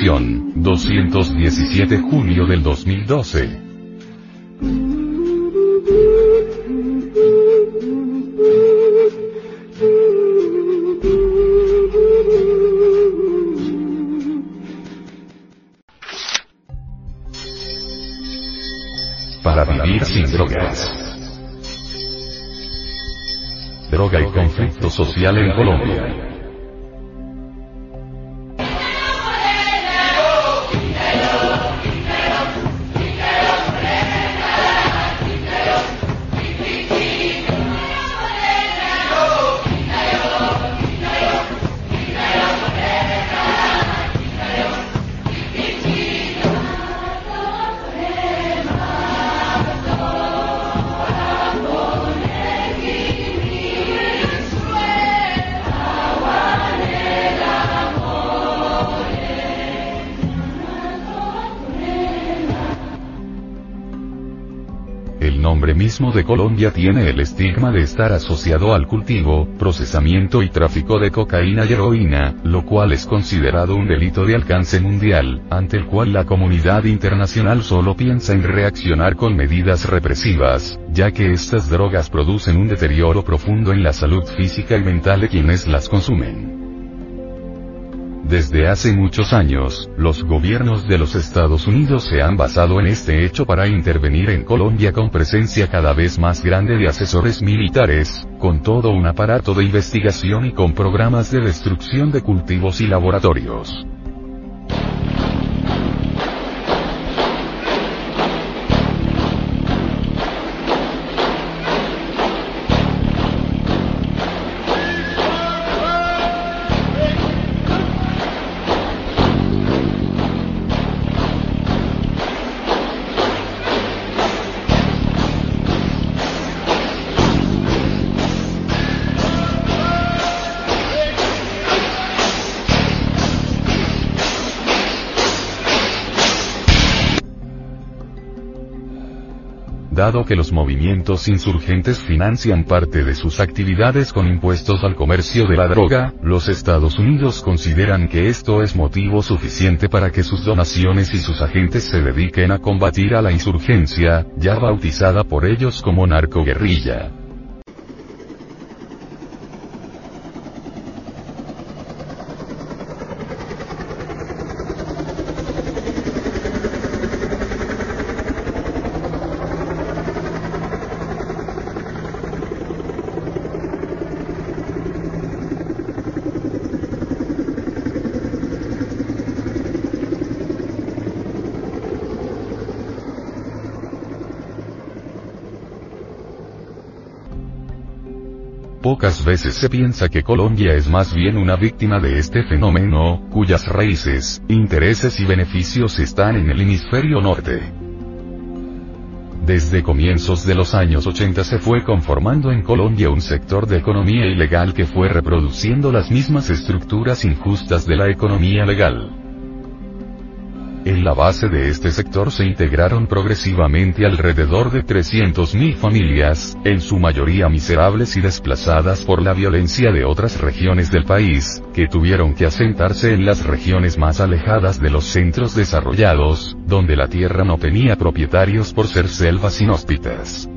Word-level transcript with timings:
Edición, 0.00 0.62
217 0.62 1.98
julio 1.98 2.46
del 2.46 2.62
2012. 2.62 3.60
Para 19.42 19.64
vivir 19.64 20.02
sin 20.06 20.24
drogas. 20.32 20.90
Droga 23.90 24.18
y 24.18 24.32
conflicto 24.32 24.88
social 24.88 25.36
en 25.36 25.54
Colombia. 25.54 26.19
Nombre 66.00 66.00
mismo 66.00 66.12
de 66.12 66.24
Colombia 66.24 66.70
tiene 66.72 67.10
el 67.10 67.20
estigma 67.20 67.70
de 67.70 67.82
estar 67.82 68.12
asociado 68.12 68.74
al 68.74 68.86
cultivo, 68.86 69.46
procesamiento 69.58 70.42
y 70.42 70.48
tráfico 70.48 70.98
de 70.98 71.10
cocaína 71.10 71.66
y 71.66 71.72
heroína, 71.74 72.34
lo 72.42 72.64
cual 72.64 72.92
es 72.92 73.06
considerado 73.06 73.76
un 73.76 73.86
delito 73.86 74.24
de 74.24 74.34
alcance 74.34 74.80
mundial, 74.80 75.42
ante 75.50 75.76
el 75.76 75.86
cual 75.86 76.12
la 76.12 76.24
comunidad 76.24 76.84
internacional 76.84 77.62
solo 77.62 77.94
piensa 77.96 78.32
en 78.32 78.42
reaccionar 78.42 79.16
con 79.16 79.36
medidas 79.36 79.88
represivas, 79.88 80.78
ya 80.90 81.10
que 81.12 81.32
estas 81.32 81.68
drogas 81.68 82.08
producen 82.08 82.56
un 82.56 82.68
deterioro 82.68 83.22
profundo 83.22 83.72
en 83.72 83.82
la 83.82 83.92
salud 83.92 84.24
física 84.24 84.76
y 84.78 84.82
mental 84.82 85.20
de 85.20 85.28
quienes 85.28 85.66
las 85.66 85.88
consumen. 85.88 86.59
Desde 88.30 88.68
hace 88.68 88.92
muchos 88.92 89.32
años, 89.32 89.90
los 89.96 90.22
gobiernos 90.22 90.86
de 90.86 90.98
los 90.98 91.16
Estados 91.16 91.66
Unidos 91.66 92.04
se 92.08 92.22
han 92.22 92.36
basado 92.36 92.78
en 92.78 92.86
este 92.86 93.24
hecho 93.24 93.44
para 93.44 93.66
intervenir 93.66 94.30
en 94.30 94.44
Colombia 94.44 94.92
con 94.92 95.10
presencia 95.10 95.66
cada 95.66 95.94
vez 95.94 96.16
más 96.16 96.40
grande 96.40 96.76
de 96.76 96.86
asesores 96.86 97.42
militares, 97.42 98.24
con 98.38 98.62
todo 98.62 98.90
un 98.90 99.04
aparato 99.04 99.52
de 99.52 99.64
investigación 99.64 100.46
y 100.46 100.52
con 100.52 100.74
programas 100.74 101.32
de 101.32 101.40
destrucción 101.40 102.12
de 102.12 102.22
cultivos 102.22 102.80
y 102.80 102.86
laboratorios. 102.86 103.84
Dado 140.00 140.24
que 140.24 140.34
los 140.34 140.50
movimientos 140.50 141.28
insurgentes 141.28 141.98
financian 141.98 142.64
parte 142.64 143.04
de 143.04 143.14
sus 143.14 143.38
actividades 143.38 144.14
con 144.14 144.26
impuestos 144.28 144.82
al 144.82 144.94
comercio 144.94 145.46
de 145.46 145.58
la 145.58 145.68
droga, 145.68 146.14
los 146.22 146.48
Estados 146.48 146.98
Unidos 146.98 147.42
consideran 147.42 148.08
que 148.08 148.28
esto 148.28 148.62
es 148.62 148.74
motivo 148.74 149.22
suficiente 149.22 149.90
para 149.90 150.10
que 150.10 150.22
sus 150.22 150.42
donaciones 150.42 151.12
y 151.12 151.18
sus 151.18 151.42
agentes 151.42 151.84
se 151.84 152.00
dediquen 152.00 152.50
a 152.50 152.60
combatir 152.60 153.14
a 153.14 153.20
la 153.20 153.30
insurgencia, 153.30 154.26
ya 154.38 154.58
bautizada 154.58 155.22
por 155.22 155.44
ellos 155.44 155.82
como 155.82 156.06
narcoguerrilla. 156.06 157.19
Pocas 188.82 189.22
veces 189.26 189.56
se 189.56 189.68
piensa 189.68 190.08
que 190.08 190.22
Colombia 190.22 190.72
es 190.74 190.88
más 190.88 191.14
bien 191.14 191.36
una 191.36 191.54
víctima 191.54 192.00
de 192.00 192.18
este 192.18 192.44
fenómeno, 192.44 193.20
cuyas 193.30 193.68
raíces, 193.68 194.42
intereses 194.48 195.20
y 195.20 195.26
beneficios 195.26 195.98
están 195.98 196.36
en 196.36 196.48
el 196.48 196.62
hemisferio 196.62 197.20
norte. 197.20 197.60
Desde 199.44 199.82
comienzos 199.82 200.46
de 200.46 200.54
los 200.54 200.74
años 200.74 201.06
80 201.06 201.44
se 201.44 201.58
fue 201.58 201.84
conformando 201.84 202.52
en 202.52 202.62
Colombia 202.62 203.10
un 203.10 203.20
sector 203.20 203.66
de 203.66 203.76
economía 203.76 204.24
ilegal 204.24 204.72
que 204.72 204.86
fue 204.86 205.10
reproduciendo 205.10 205.92
las 205.92 206.10
mismas 206.10 206.48
estructuras 206.48 207.26
injustas 207.26 207.84
de 207.84 207.96
la 207.96 208.08
economía 208.08 208.64
legal. 208.64 209.19
En 210.84 211.04
la 211.04 211.12
base 211.12 211.48
de 211.50 211.68
este 211.68 211.90
sector 211.90 212.32
se 212.32 212.46
integraron 212.46 213.06
progresivamente 213.06 214.06
alrededor 214.06 214.70
de 214.70 214.82
300.000 214.82 215.74
familias, 215.74 216.56
en 216.64 216.80
su 216.80 216.98
mayoría 216.98 217.50
miserables 217.50 218.16
y 218.16 218.22
desplazadas 218.22 219.04
por 219.04 219.20
la 219.20 219.34
violencia 219.34 219.92
de 219.92 220.04
otras 220.06 220.40
regiones 220.40 220.90
del 220.90 221.04
país, 221.04 221.62
que 221.74 221.86
tuvieron 221.86 222.34
que 222.34 222.46
asentarse 222.46 223.12
en 223.12 223.26
las 223.26 223.44
regiones 223.44 223.98
más 223.98 224.20
alejadas 224.20 224.80
de 224.80 224.88
los 224.88 225.04
centros 225.04 225.54
desarrollados, 225.54 226.56
donde 226.66 226.96
la 226.96 227.08
tierra 227.08 227.44
no 227.44 227.58
tenía 227.58 227.96
propietarios 227.96 228.72
por 228.72 228.86
ser 228.86 229.08
selvas 229.08 229.60
inhóspitas. 229.60 230.48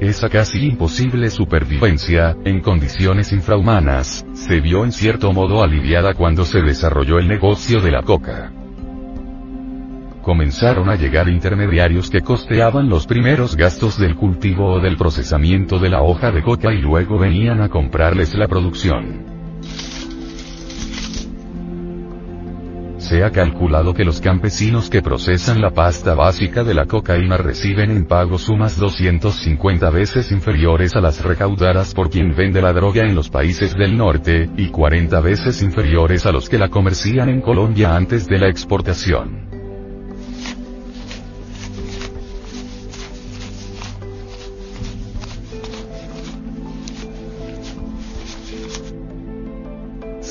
Esa 0.00 0.28
casi 0.28 0.64
imposible 0.64 1.28
supervivencia, 1.28 2.36
en 2.44 2.60
condiciones 2.60 3.32
infrahumanas, 3.32 4.24
se 4.32 4.60
vio 4.60 4.84
en 4.84 4.92
cierto 4.92 5.32
modo 5.32 5.60
aliviada 5.60 6.14
cuando 6.14 6.44
se 6.44 6.62
desarrolló 6.62 7.18
el 7.18 7.26
negocio 7.26 7.80
de 7.80 7.90
la 7.90 8.02
coca. 8.02 8.52
Comenzaron 10.22 10.88
a 10.88 10.94
llegar 10.94 11.28
intermediarios 11.28 12.10
que 12.10 12.20
costeaban 12.20 12.88
los 12.88 13.08
primeros 13.08 13.56
gastos 13.56 13.98
del 13.98 14.14
cultivo 14.14 14.74
o 14.74 14.80
del 14.80 14.96
procesamiento 14.96 15.80
de 15.80 15.88
la 15.88 16.00
hoja 16.00 16.30
de 16.30 16.44
coca 16.44 16.72
y 16.72 16.80
luego 16.80 17.18
venían 17.18 17.60
a 17.60 17.68
comprarles 17.68 18.34
la 18.34 18.46
producción. 18.46 19.27
Se 23.08 23.24
ha 23.24 23.30
calculado 23.30 23.94
que 23.94 24.04
los 24.04 24.20
campesinos 24.20 24.90
que 24.90 25.00
procesan 25.00 25.62
la 25.62 25.70
pasta 25.70 26.14
básica 26.14 26.62
de 26.62 26.74
la 26.74 26.84
cocaína 26.84 27.38
reciben 27.38 27.90
en 27.90 28.04
pago 28.04 28.36
sumas 28.36 28.76
250 28.76 29.88
veces 29.88 30.30
inferiores 30.30 30.94
a 30.94 31.00
las 31.00 31.24
recaudadas 31.24 31.94
por 31.94 32.10
quien 32.10 32.36
vende 32.36 32.60
la 32.60 32.74
droga 32.74 33.06
en 33.06 33.14
los 33.14 33.30
países 33.30 33.74
del 33.74 33.96
norte, 33.96 34.50
y 34.58 34.68
40 34.68 35.20
veces 35.22 35.62
inferiores 35.62 36.26
a 36.26 36.32
los 36.32 36.50
que 36.50 36.58
la 36.58 36.68
comercian 36.68 37.30
en 37.30 37.40
Colombia 37.40 37.96
antes 37.96 38.26
de 38.26 38.40
la 38.40 38.48
exportación. 38.50 39.57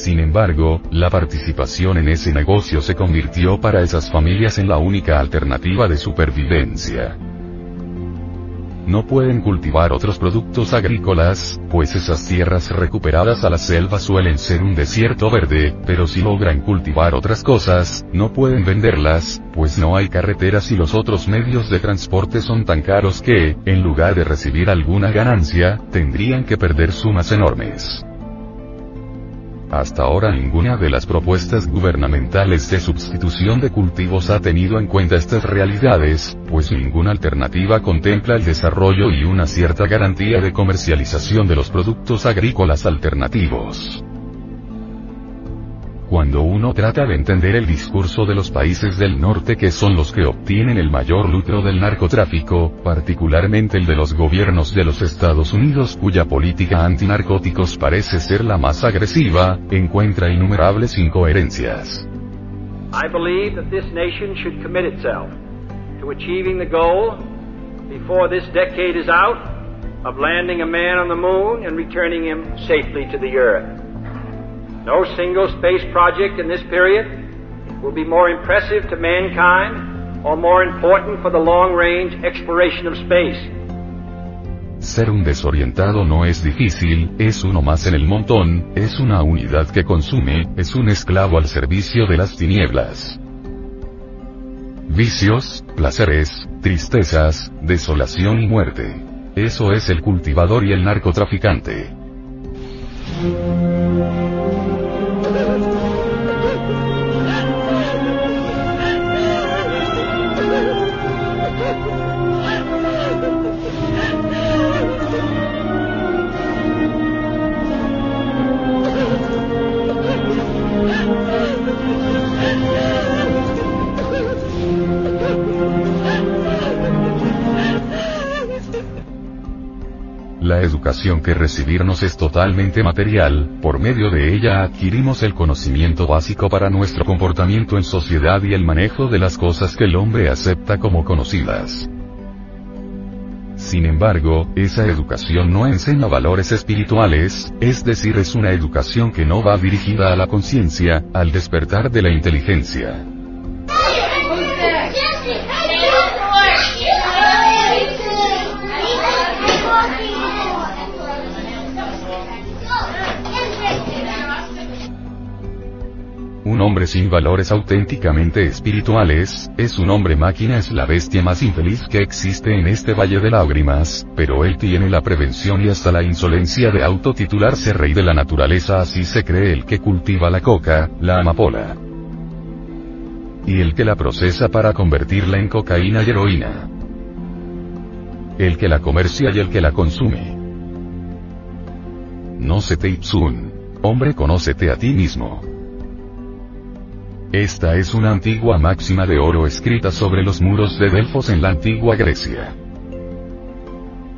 Sin 0.08 0.22
embargo, 0.22 0.80
la 0.90 1.10
participación 1.10 1.98
en 1.98 2.08
ese 2.08 2.32
negocio 2.32 2.80
se 2.80 2.96
convirtió 2.96 3.60
para 3.60 3.82
esas 3.82 4.10
familias 4.10 4.58
en 4.58 4.70
la 4.70 4.78
única 4.78 5.20
alternativa 5.20 5.86
de 5.90 5.98
supervivencia. 5.98 7.18
no 8.88 9.06
pueden 9.06 9.42
cultivar 9.42 9.92
otros 9.92 10.18
productos 10.18 10.72
agrícolas, 10.72 11.60
pues 11.70 11.94
esas 11.94 12.26
tierras 12.26 12.72
recuperadas 12.72 13.44
a 13.44 13.50
la 13.50 13.58
selva 13.58 14.00
suelen 14.00 14.38
ser 14.38 14.64
un 14.64 14.76
desierto 14.76 15.30
verde, 15.30 15.76
pero 15.86 16.08
si 16.08 16.22
logran 16.22 16.62
cultivar 16.62 17.14
otras 17.14 17.44
cosas, 17.44 18.06
no 18.14 18.32
pueden 18.32 18.64
venderlas, 18.64 19.42
pues 19.52 19.78
no 19.78 19.98
hay 19.98 20.08
carreteras 20.08 20.72
y 20.72 20.78
los 20.78 20.96
otros 20.96 21.28
medios 21.28 21.70
de 21.70 21.82
transporte 21.82 22.40
son 22.40 22.64
tan 22.64 22.82
caros 22.82 23.22
que, 23.22 23.58
en 23.66 23.84
lugar 23.84 24.16
de 24.16 24.24
recibir 24.24 24.70
alguna 24.70 25.12
ganancia, 25.12 25.82
tendrían 25.92 26.46
que 26.46 26.56
perder 26.56 26.94
sumas 26.94 27.30
enormes. 27.34 28.07
Hasta 29.72 30.04
ahora 30.04 30.32
ninguna 30.32 30.78
de 30.78 30.90
las 30.90 31.06
propuestas 31.06 31.68
gubernamentales 31.68 32.70
de 32.70 32.80
sustitución 32.80 33.60
de 33.60 33.70
cultivos 33.70 34.30
ha 34.30 34.40
tenido 34.40 34.80
en 34.80 34.88
cuenta 34.88 35.16
estas 35.18 35.44
realidades, 35.44 36.38
pues 36.50 36.72
ninguna 36.72 37.12
alternativa 37.12 37.82
contempla 37.82 38.36
el 38.36 38.46
desarrollo 38.46 39.12
y 39.12 39.26
una 39.26 39.46
cierta 39.46 39.86
garantía 39.86 40.40
de 40.40 40.54
comercialización 40.54 41.48
de 41.48 41.56
los 41.56 41.70
productos 41.70 42.26
agrícolas 42.26 42.86
alternativos. 42.86 44.04
Cuando 46.10 46.42
uno 46.42 46.74
trata 46.74 47.06
de 47.06 47.16
entender 47.16 47.58
el 47.58 47.66
discurso 47.66 48.26
de 48.26 48.34
los 48.34 48.50
países 48.50 48.98
del 48.98 49.20
norte 49.20 49.58
que 49.58 49.72
son 49.72 49.94
los 49.94 50.14
que 50.14 50.26
obtienen 50.26 50.78
el 50.78 50.90
mayor 50.90 51.28
lucro 51.28 51.62
del 51.62 51.82
narcotráfico, 51.82 52.72
particularmente 52.82 53.78
el 53.78 53.86
de 53.86 53.98
los 53.98 54.14
gobiernos 54.14 54.74
de 54.74 54.86
los 54.86 55.02
Estados 55.02 55.52
Unidos 55.52 55.98
cuya 56.00 56.24
política 56.24 56.86
antinarcóticos 56.86 57.78
parece 57.78 58.22
ser 58.22 58.46
la 58.46 58.58
más 58.58 58.86
agresiva, 58.86 59.60
encuentra 59.70 60.30
innumerables 60.30 60.98
incoherencias. 60.98 62.08
I 62.94 63.10
believe 63.12 63.62
that 63.62 63.70
this 63.70 63.84
nation 63.92 64.34
should 64.42 64.64
commit 64.64 64.86
itself 64.86 65.30
to 66.00 66.12
achieving 66.12 66.58
the 66.58 66.70
goal, 66.70 67.18
before 67.90 68.30
this 68.30 68.48
decade 68.54 68.98
is 68.98 69.10
out, 69.10 69.38
of 70.06 70.18
landing 70.18 70.62
a 70.62 70.66
man 70.66 71.00
on 71.00 71.10
the 71.10 71.16
moon 71.16 71.66
and 71.66 71.76
returning 71.76 72.24
him 72.24 72.58
safely 72.66 73.06
to 73.12 73.18
the 73.18 73.36
earth. 73.36 73.87
No 74.88 75.04
single 75.18 75.50
space 75.60 75.84
project 75.92 76.40
in 76.40 76.48
this 76.48 76.64
period 76.70 77.06
will 77.84 77.92
be 77.92 78.06
more 78.06 78.30
impressive 78.30 78.88
to 78.90 78.96
mankind 78.96 80.26
or 80.26 80.38
more 80.38 80.64
important 80.64 81.22
for 81.22 81.30
the 81.30 81.38
long 81.38 81.74
range 81.74 82.14
exploration 82.24 82.88
of 82.88 82.96
space. 82.96 83.52
Ser 84.80 85.12
un 85.12 85.26
desorientado 85.26 86.06
no 86.06 86.24
es 86.24 86.42
difícil, 86.42 87.12
es 87.20 87.44
uno 87.44 87.62
más 87.62 87.86
en 87.86 87.96
el 87.96 88.06
montón, 88.06 88.72
es 88.76 88.98
una 89.02 89.24
unidad 89.24 89.70
que 89.72 89.84
consume, 89.84 90.48
es 90.56 90.74
un 90.74 90.88
esclavo 90.88 91.38
al 91.38 91.48
servicio 91.48 92.08
de 92.08 92.16
las 92.16 92.38
tinieblas. 92.38 93.20
Vicios, 94.88 95.66
placeres, 95.76 96.48
tristezas, 96.62 97.52
desolación 97.62 98.42
y 98.42 98.48
muerte. 98.48 99.04
Eso 99.36 99.74
es 99.74 99.90
el 99.90 100.02
cultivador 100.02 100.66
y 100.66 100.72
el 100.72 100.86
narcotraficante. 100.86 101.94
Que 130.98 131.36
recibirnos 131.36 132.02
es 132.02 132.18
totalmente 132.18 132.82
material, 132.82 133.60
por 133.62 133.80
medio 133.80 134.10
de 134.10 134.34
ella 134.34 134.64
adquirimos 134.64 135.22
el 135.22 135.36
conocimiento 135.36 136.08
básico 136.08 136.50
para 136.50 136.72
nuestro 136.72 137.06
comportamiento 137.06 137.78
en 137.78 137.84
sociedad 137.84 138.42
y 138.42 138.56
el 138.56 138.66
manejo 138.66 139.08
de 139.08 139.20
las 139.20 139.38
cosas 139.38 139.78
que 139.78 139.84
el 139.84 139.96
hombre 139.96 140.28
acepta 140.28 140.80
como 140.80 141.06
conocidas. 141.06 141.88
Sin 143.58 143.86
embargo, 143.86 144.52
esa 144.56 144.88
educación 144.88 145.52
no 145.54 145.68
enseña 145.68 146.08
valores 146.08 146.52
espirituales, 146.52 147.54
es 147.62 147.86
decir, 147.86 148.18
es 148.18 148.34
una 148.34 148.52
educación 148.52 149.12
que 149.12 149.26
no 149.26 149.44
va 149.44 149.56
dirigida 149.58 150.12
a 150.12 150.16
la 150.16 150.26
conciencia, 150.26 151.06
al 151.14 151.32
despertar 151.32 151.92
de 151.92 152.02
la 152.02 152.10
inteligencia. 152.10 153.17
Hombre 166.68 166.86
sin 166.86 167.10
valores 167.10 167.50
auténticamente 167.54 168.44
espirituales, 168.44 169.50
es 169.58 169.80
un 169.80 169.90
hombre 169.90 170.18
máquina 170.18 170.58
es 170.58 170.70
la 170.70 170.86
bestia 170.86 171.24
más 171.24 171.42
infeliz 171.42 171.88
que 171.90 172.00
existe 172.00 172.54
en 172.60 172.68
este 172.68 172.94
valle 172.94 173.22
de 173.22 173.32
lágrimas, 173.32 174.06
pero 174.18 174.44
él 174.44 174.58
tiene 174.58 174.90
la 174.90 175.00
prevención 175.00 175.64
y 175.64 175.70
hasta 175.70 175.94
la 175.94 176.04
insolencia 176.04 176.70
de 176.70 176.84
autotitularse 176.84 177.72
rey 177.72 177.94
de 177.94 178.04
la 178.04 178.14
naturaleza 178.14 178.82
así 178.82 179.06
se 179.06 179.24
cree 179.24 179.54
el 179.54 179.64
que 179.64 179.80
cultiva 179.80 180.30
la 180.30 180.42
coca, 180.42 180.90
la 181.00 181.22
amapola. 181.22 181.78
Y 183.46 183.62
el 183.62 183.74
que 183.74 183.86
la 183.86 183.96
procesa 183.96 184.50
para 184.50 184.74
convertirla 184.74 185.38
en 185.38 185.48
cocaína 185.48 186.04
y 186.04 186.10
heroína. 186.10 186.70
El 188.38 188.58
que 188.58 188.68
la 188.68 188.80
comercia 188.80 189.32
y 189.34 189.40
el 189.40 189.48
que 189.48 189.62
la 189.62 189.72
consume. 189.72 190.36
No 192.40 192.60
se 192.60 192.76
te. 192.76 193.00
Hombre 193.82 194.14
conócete 194.14 194.70
a 194.70 194.76
ti 194.76 194.90
mismo. 194.90 195.57
Esta 197.34 197.76
es 197.76 197.94
una 197.94 198.12
antigua 198.12 198.58
máxima 198.58 199.06
de 199.06 199.20
oro 199.20 199.46
escrita 199.46 199.92
sobre 199.92 200.24
los 200.24 200.42
muros 200.42 200.80
de 200.80 200.90
Delfos 200.90 201.30
en 201.30 201.42
la 201.42 201.50
antigua 201.50 201.98
Grecia. 201.98 202.56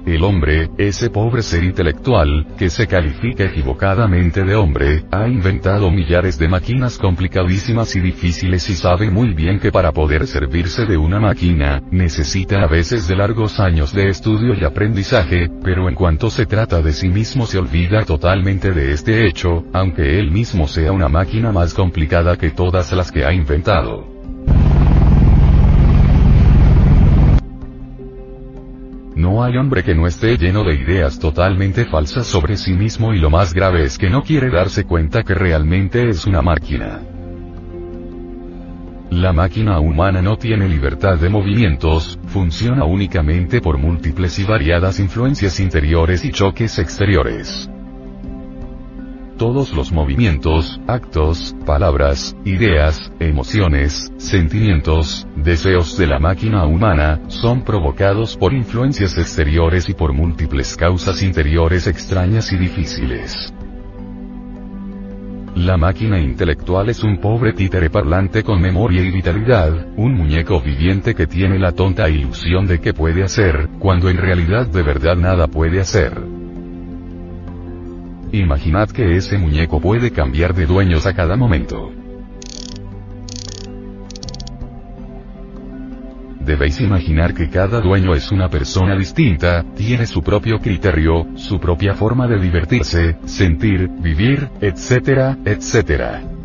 El 0.06 0.24
hombre, 0.24 0.70
ese 0.78 1.10
pobre 1.10 1.42
ser 1.42 1.64
intelectual, 1.64 2.48
que 2.58 2.70
se 2.70 2.88
califica 2.88 3.46
equivocadamente 3.46 4.44
de 4.44 4.56
hombre, 4.56 5.04
ha 5.12 5.28
inventado 5.28 5.92
millares 5.92 6.40
de 6.40 6.48
máquinas 6.48 6.98
complicadísimas 6.98 7.96
y 7.96 8.00
difíciles 8.00 8.70
y 8.70 8.74
sabe 8.74 9.12
muy 9.12 9.34
bien 9.34 9.60
que 9.60 9.72
para 9.72 9.92
poder 9.92 10.26
servirse 10.28 10.86
de 10.86 10.98
una 10.98 11.20
máquina, 11.20 11.82
necesita 11.92 12.64
a 12.64 12.68
veces 12.68 13.08
de 13.08 13.16
largos 13.16 13.60
años 13.60 13.94
de 13.94 14.10
estudio 14.10 14.54
y 14.54 14.64
aprendizaje, 14.64 15.50
pero 15.64 15.88
en 15.88 15.96
cuanto 15.96 16.30
se 16.30 16.46
trata 16.46 16.82
de 16.82 16.94
sí 16.94 17.10
mismo 17.10 17.46
se 17.46 17.60
olvida 17.60 18.04
totalmente 18.06 18.72
de 18.72 18.94
este 18.94 19.28
hecho, 19.28 19.66
aunque 19.74 20.20
él 20.20 20.32
mismo 20.32 20.68
sea 20.68 20.92
una 20.92 21.10
máquina 21.10 21.52
más 21.52 21.74
complicada 21.74 22.38
que 22.38 22.52
todas 22.52 22.92
las 22.94 23.12
que 23.12 23.26
ha 23.26 23.34
inventado. 23.34 24.09
No 29.20 29.44
hay 29.44 29.58
hombre 29.58 29.84
que 29.84 29.94
no 29.94 30.08
esté 30.08 30.38
lleno 30.38 30.64
de 30.64 30.76
ideas 30.76 31.20
totalmente 31.20 31.84
falsas 31.84 32.26
sobre 32.26 32.56
sí 32.56 32.72
mismo 32.72 33.14
y 33.14 33.20
lo 33.20 33.30
más 33.30 33.54
grave 33.54 33.84
es 33.84 33.98
que 33.98 34.10
no 34.10 34.24
quiere 34.24 34.50
darse 34.50 34.86
cuenta 34.86 35.24
que 35.24 35.34
realmente 35.34 36.08
es 36.08 36.26
una 36.26 36.42
máquina. 36.42 37.02
La 39.10 39.34
máquina 39.34 39.82
humana 39.82 40.22
no 40.22 40.38
tiene 40.38 40.70
libertad 40.70 41.18
de 41.18 41.28
movimientos, 41.28 42.18
funciona 42.28 42.86
únicamente 42.86 43.60
por 43.60 43.78
múltiples 43.78 44.40
y 44.40 44.46
variadas 44.46 45.02
influencias 45.02 45.60
interiores 45.60 46.24
y 46.24 46.32
choques 46.32 46.80
exteriores 46.80 47.70
todos 49.40 49.74
los 49.74 49.92
movimientos, 49.94 50.80
actos, 50.86 51.56
palabras, 51.66 52.36
ideas, 52.44 53.12
emociones, 53.22 54.12
sentimientos, 54.18 55.26
deseos 55.38 55.98
de 55.98 56.08
la 56.08 56.20
máquina 56.20 56.66
humana, 56.66 57.22
son 57.30 57.64
provocados 57.64 58.36
por 58.36 58.54
influencias 58.54 59.18
exteriores 59.18 59.88
y 59.88 59.94
por 59.94 60.12
múltiples 60.12 60.76
causas 60.76 61.24
interiores 61.24 61.88
extrañas 61.88 62.52
y 62.52 62.58
difíciles. 62.58 63.54
La 65.56 65.78
máquina 65.78 66.20
intelectual 66.20 66.90
es 66.90 67.02
un 67.04 67.18
pobre 67.18 67.54
títere 67.54 67.90
parlante 67.90 68.44
con 68.44 68.62
memoria 68.62 69.02
y 69.02 69.10
vitalidad, 69.10 69.88
un 69.96 70.16
muñeco 70.16 70.60
viviente 70.62 71.16
que 71.16 71.28
tiene 71.28 71.58
la 71.58 71.72
tonta 71.72 72.10
ilusión 72.10 72.68
de 72.68 72.80
que 72.80 72.94
puede 72.94 73.24
hacer, 73.24 73.70
cuando 73.80 74.10
en 74.10 74.18
realidad 74.18 74.68
de 74.68 74.84
verdad 74.84 75.16
nada 75.16 75.48
puede 75.48 75.80
hacer. 75.80 76.39
Imaginad 78.32 78.90
que 78.92 79.16
ese 79.18 79.40
muñeco 79.40 79.82
puede 79.82 80.12
cambiar 80.12 80.54
de 80.54 80.68
dueños 80.68 81.08
a 81.08 81.14
cada 81.14 81.36
momento. 81.36 81.92
Debéis 86.40 86.80
imaginar 86.82 87.34
que 87.34 87.50
cada 87.50 87.82
dueño 87.82 88.14
es 88.14 88.32
una 88.32 88.50
persona 88.50 88.96
distinta, 88.96 89.66
tiene 89.76 90.06
su 90.06 90.22
propio 90.22 90.60
criterio, 90.60 91.28
su 91.36 91.60
propia 91.60 91.96
forma 91.96 92.28
de 92.28 92.40
divertirse, 92.40 93.18
sentir, 93.26 93.90
vivir, 94.00 94.50
etcétera, 94.62 95.38
etcétera. 95.46 96.39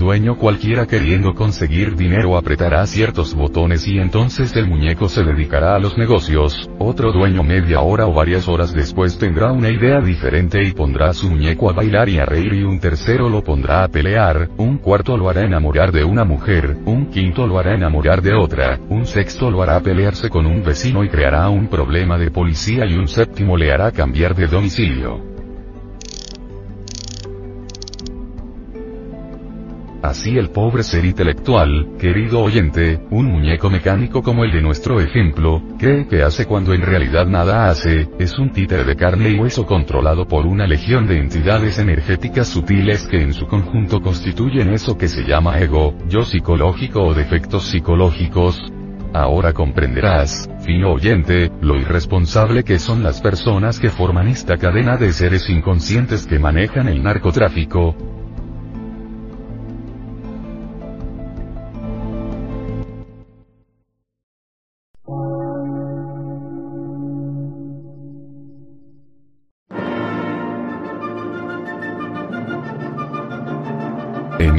Dueño 0.00 0.36
cualquiera 0.36 0.86
queriendo 0.86 1.34
conseguir 1.34 1.94
dinero 1.94 2.36
apretará 2.36 2.84
ciertos 2.86 3.34
botones 3.34 3.86
y 3.86 3.98
entonces 3.98 4.56
el 4.56 4.66
muñeco 4.66 5.10
se 5.10 5.22
dedicará 5.22 5.76
a 5.76 5.78
los 5.78 5.98
negocios, 5.98 6.68
otro 6.78 7.12
dueño 7.12 7.42
media 7.42 7.80
hora 7.80 8.06
o 8.06 8.14
varias 8.14 8.48
horas 8.48 8.72
después 8.72 9.18
tendrá 9.18 9.52
una 9.52 9.68
idea 9.68 10.00
diferente 10.00 10.64
y 10.64 10.72
pondrá 10.72 11.10
a 11.10 11.12
su 11.12 11.28
muñeco 11.28 11.68
a 11.68 11.74
bailar 11.74 12.08
y 12.08 12.18
a 12.18 12.24
reír 12.24 12.54
y 12.54 12.62
un 12.64 12.80
tercero 12.80 13.28
lo 13.28 13.44
pondrá 13.44 13.84
a 13.84 13.88
pelear, 13.88 14.48
un 14.56 14.78
cuarto 14.78 15.18
lo 15.18 15.28
hará 15.28 15.42
enamorar 15.42 15.92
de 15.92 16.02
una 16.02 16.24
mujer, 16.24 16.78
un 16.86 17.10
quinto 17.10 17.46
lo 17.46 17.58
hará 17.58 17.74
enamorar 17.74 18.22
de 18.22 18.34
otra, 18.34 18.80
un 18.88 19.04
sexto 19.04 19.50
lo 19.50 19.62
hará 19.62 19.78
pelearse 19.80 20.30
con 20.30 20.46
un 20.46 20.62
vecino 20.62 21.04
y 21.04 21.10
creará 21.10 21.50
un 21.50 21.68
problema 21.68 22.16
de 22.16 22.30
policía 22.30 22.86
y 22.86 22.94
un 22.94 23.06
séptimo 23.06 23.56
le 23.56 23.70
hará 23.70 23.92
cambiar 23.92 24.34
de 24.34 24.46
domicilio. 24.46 25.29
Así 30.02 30.38
el 30.38 30.48
pobre 30.48 30.82
ser 30.82 31.04
intelectual, 31.04 31.96
querido 31.98 32.40
oyente, 32.40 33.00
un 33.10 33.26
muñeco 33.26 33.68
mecánico 33.68 34.22
como 34.22 34.44
el 34.44 34.52
de 34.52 34.62
nuestro 34.62 34.98
ejemplo, 34.98 35.62
cree 35.78 36.08
que 36.08 36.22
hace 36.22 36.46
cuando 36.46 36.72
en 36.72 36.80
realidad 36.80 37.26
nada 37.26 37.68
hace, 37.68 38.08
es 38.18 38.38
un 38.38 38.50
títere 38.50 38.84
de 38.84 38.96
carne 38.96 39.28
y 39.28 39.38
hueso 39.38 39.66
controlado 39.66 40.26
por 40.26 40.46
una 40.46 40.66
legión 40.66 41.06
de 41.06 41.18
entidades 41.18 41.78
energéticas 41.78 42.48
sutiles 42.48 43.06
que 43.08 43.20
en 43.20 43.34
su 43.34 43.46
conjunto 43.46 44.00
constituyen 44.00 44.70
eso 44.70 44.96
que 44.96 45.06
se 45.06 45.22
llama 45.24 45.58
ego, 45.58 45.94
yo 46.08 46.22
psicológico 46.22 47.02
o 47.02 47.14
defectos 47.14 47.64
psicológicos, 47.64 48.72
Ahora 49.12 49.52
comprenderás, 49.52 50.48
fino 50.60 50.92
oyente, 50.92 51.50
lo 51.60 51.76
irresponsable 51.76 52.62
que 52.62 52.78
son 52.78 53.02
las 53.02 53.20
personas 53.20 53.80
que 53.80 53.90
forman 53.90 54.28
esta 54.28 54.56
cadena 54.56 54.96
de 54.96 55.12
seres 55.12 55.50
inconscientes 55.50 56.28
que 56.28 56.38
manejan 56.38 56.86
el 56.86 57.02
narcotráfico, 57.02 57.96